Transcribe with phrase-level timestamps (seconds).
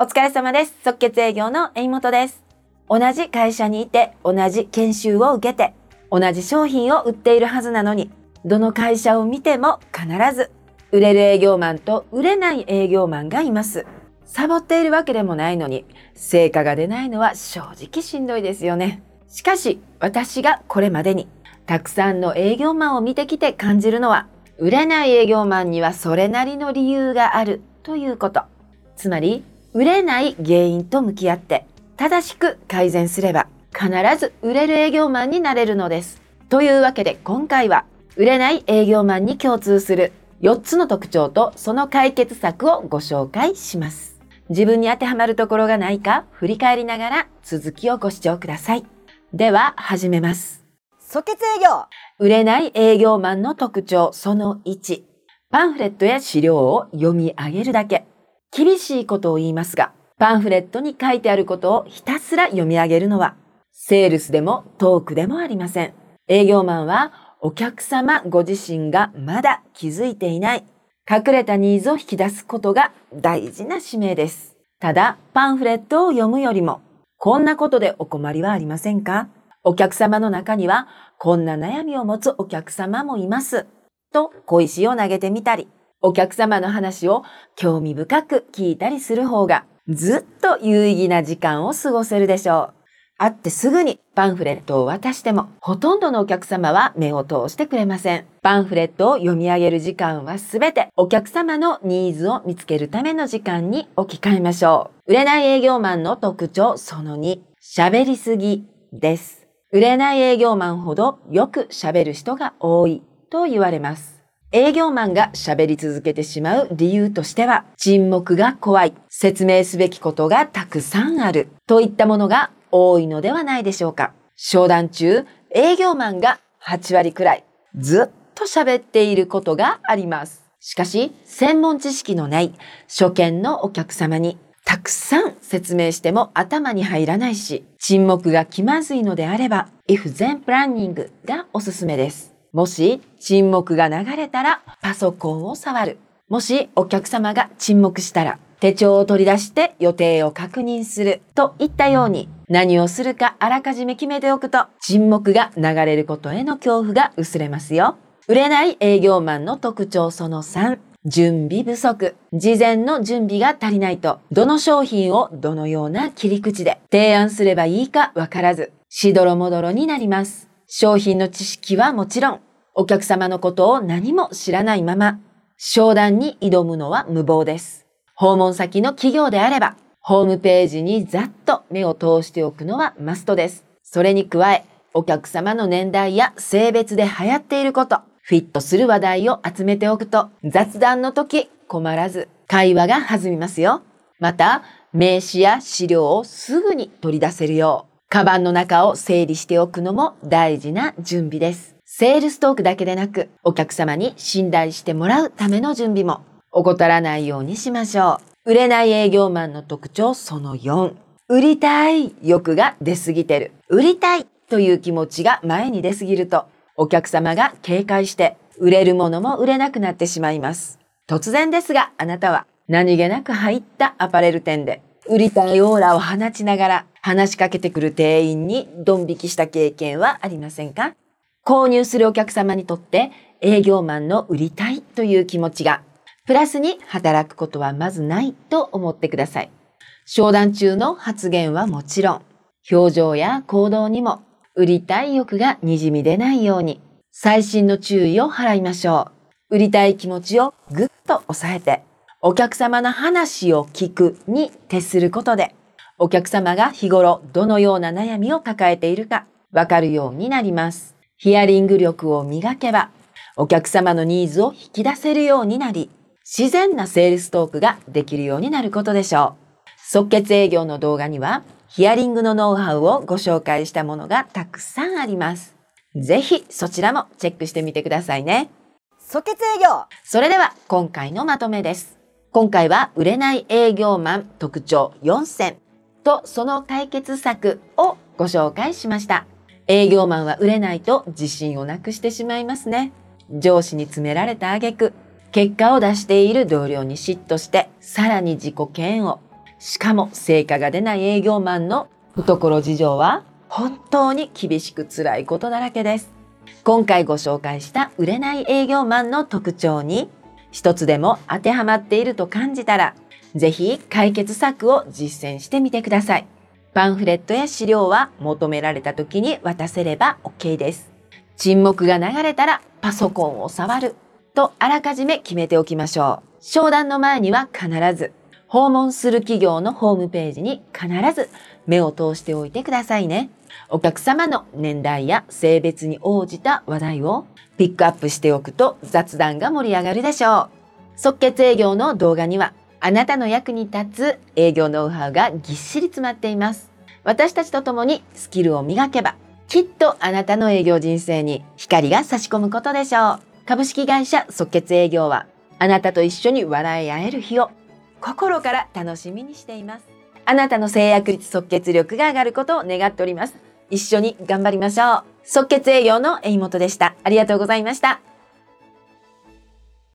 [0.00, 0.76] お疲れ様です。
[0.84, 2.44] 即決営業の江本です。
[2.88, 5.74] 同じ会社にいて、同じ研修を受けて、
[6.12, 8.12] 同じ商品を売っているはずなのに、
[8.44, 10.52] どの会社を見ても必ず、
[10.92, 13.86] 売れる営業マンと売れない営業マンがいます。
[14.24, 15.84] サボっているわけでもないのに、
[16.14, 19.02] 成果が出ないのは正直しんどいですよね。
[19.26, 21.26] しかし、私がこれまでに、
[21.66, 24.28] たくさんの営業マンを見てきて感じるのは、
[24.58, 28.42] 売れない営業マンにはそれなりの理由があるということ。
[28.94, 29.42] つまり、
[29.74, 36.20] 売れない原因と向き合って、正しく改善すれば、必ず売れる営業マンになれるのです。
[36.48, 37.84] というわけで今回は、
[38.16, 44.18] 売れない営業マンに共通する4つの特徴とその解決策をご紹介します。
[44.48, 48.84] 自分に当てはまるところがないか振り返りながら続きをご視聴ください。
[49.34, 50.64] では始めます。
[50.98, 51.84] 即決営業
[52.18, 55.02] 売れない営業マンの特徴その1。
[55.50, 58.06] パンフレットや資料を読み上げるだけ。
[58.50, 63.36] 厳しいことを言いますが、パンフレットに書いてあることをひたすら読み上げるのは、
[63.72, 65.92] セールスでもトークでもありません。
[66.26, 70.64] 営業マンはお客様ご自身がまだ気づいていない、
[71.08, 74.56] 隠れたニーズを引き出すことが大事な使命です。
[74.80, 76.80] ただ、パンフレットを読むよりも、
[77.16, 79.28] こんなことでお困りはありませんか？
[79.64, 83.66] お客様の中には、こんな悩みを持つお客様もいます。
[84.12, 85.68] と小石を投げてみたり、
[86.00, 87.24] お客様の話を
[87.56, 92.78] 興味深く聞いたりする方が、ずっと有意義な時間を過ごせるでしょう。
[93.20, 98.26] 会ってすぐにパンフレットを渡しても、ほとんどのお客様は目を通してくれません。
[98.42, 105.10] パンフレットを読み上げる時間はすべてお客様のニーズを見つけるための時間に置き換えましょう。
[105.10, 109.48] 売れない営業マンの特徴その2、喋りすぎです。
[109.72, 114.17] 売れない営業マンほどよく喋る人が多いと言われます。
[114.50, 124.14] 営業マンが喋り続けてしまう理由としては、沈黙が怖い、説明すべきことがたくさんある、といったものが多いのではないでしょうか。
[124.36, 127.44] 商談中、営業マンが8割くらい、
[127.76, 130.42] ずっと喋っていることがあります。
[130.60, 132.54] しかし、専門知識のない
[132.88, 142.37] 初見のお客様に、たくさん説明しても頭に入らないし、沈黙が気まずいのであれば、if then planning がおすすめです。
[142.52, 145.98] もし沈黙が流れたらパソコンを触る。
[146.28, 157.96] もしお客様が沈黙したら手帳を取り出して予定を確認するといったように何をするかあらかじめ決めておくと沈黙が流れることへの恐怖が薄れますよ。
[158.26, 160.78] 売れない営業マンの特徴その3。
[161.06, 162.16] 準備不足。
[162.32, 170.47] 事前の準備が足りないと、どの商品をどのような切り口で提案すればいいかわからず、しどろもどろになります。
[170.70, 172.40] 商品の知識はもちろん、
[172.74, 175.18] お客様のことを何も知らないまま、
[175.56, 177.86] 商談に挑むのは無謀です。
[178.14, 183.64] 訪問先の企業であれば、ホームページにざっと目を通しておくのはマストです。
[183.82, 193.80] それに加え、お客様の年代や性別で流行っていること、フィットする話題を集めておくと、雑談の時困らず会話が弾みますよ。
[194.18, 201.76] また、名刺や資料をすぐに取り出せるよう、カバンの中を整理しておくのも大事な準備です。
[201.84, 208.52] セールストークだけでなく、お客様に信頼してもらうための準備も怠らないようにしましょう。
[208.52, 210.94] 売れない営業マンの特徴その4。
[211.28, 213.52] 売りたい欲が出すぎてる。
[213.68, 216.46] 売りたいという気持ちが前に出すぎると、
[216.76, 220.78] お客様が警戒して、売れるものも売れなくなってしまいます。
[221.06, 224.80] 突然ですが、あなたは何気なく入ったアパレル店で、
[225.10, 230.94] 売りたいオーラを放ちながら話しかけてくる店員にドン引きした経験はありませんか？
[231.42, 235.80] 購入するお客様にとって営業マンの売りたいという気持ちが
[236.26, 239.50] プラスに働くことはまずないと思ってください。
[240.04, 242.22] 商談中の発言はもちろん、
[242.70, 244.20] 表情や行動にも
[244.54, 249.10] 売りたい欲が滲み出ないように、細心の注意を払いましょ
[249.50, 249.56] う。
[249.56, 251.82] 売りたい気持ちをぐっと抑えて、
[252.20, 255.54] お客様の話を聞くに徹することで、
[256.00, 260.94] お客様が日頃どのような悩みを抱えているかわかるようになります。
[261.16, 262.90] ヒアリング力を磨けば、
[263.36, 265.90] お客様のニーズを引き出せるようになり、
[266.24, 269.60] 自然なセールストークができるようになることでしょう。
[269.90, 275.56] 即決営業の動画には、ヒアリングのノウハウをご紹介したものがたくさんあります。
[275.96, 278.50] ぜひそちらもチェックしてみてくださいね。
[279.00, 281.98] 即決営業それでは今回のまとめです。
[282.30, 285.56] 今回は売れない営業マン特徴4選
[286.08, 289.26] とその解決策をご紹介しました。
[289.66, 292.92] 営業マンは売れないと自信をなくしてしまいますね。
[293.30, 294.94] 上司に詰められた挙句、
[295.32, 299.18] 結果を出している同僚に嫉妬して、さらに自己嫌悪。
[299.58, 306.08] しかも成果が出ない営業マンの懐事情は本当に厳しく辛いことだらけです。
[306.64, 310.08] 今回ご紹介した売れない営業マンの特徴に
[310.50, 312.94] 一つでも当てはまっていると感じたら、
[313.34, 316.26] ぜひ解決策を実践してみてください。
[316.74, 320.90] パンフレットや資料は求められた時に渡せれば OK です。
[321.36, 323.94] 沈黙が流れたらパソコンを触る
[324.34, 326.28] とあらかじめ決めておきましょう。
[326.40, 328.12] 商談の前には必ず
[328.46, 331.28] 訪問する企業のホームページに必ず
[331.66, 333.30] 目を通しておいてくださいね。
[333.68, 337.26] お客様の年代や性別に応じた話題を
[337.56, 340.48] ピックアップしておくと雑談が盛り上がるでしょう。
[340.96, 346.70] 即決営業の動画にはあなたの役に立つ営業ノウハウがぎっしり詰まっています。
[347.04, 349.16] 私たちと共にスキルを磨けば
[349.48, 353.20] きっとあなたの営業人生に光が差し込むことでしょう。
[353.46, 355.26] 株式会社即決営業は
[355.58, 357.50] あなたと一緒に笑い合える日を
[358.00, 359.84] 心から楽しみにしています。
[360.24, 363.47] あなたの制約率即決力が上がることを願っております。
[363.70, 365.04] 一緒に頑張りましょう。
[365.24, 366.94] 即決営業の江本でした。
[367.04, 368.07] ありがとうございました。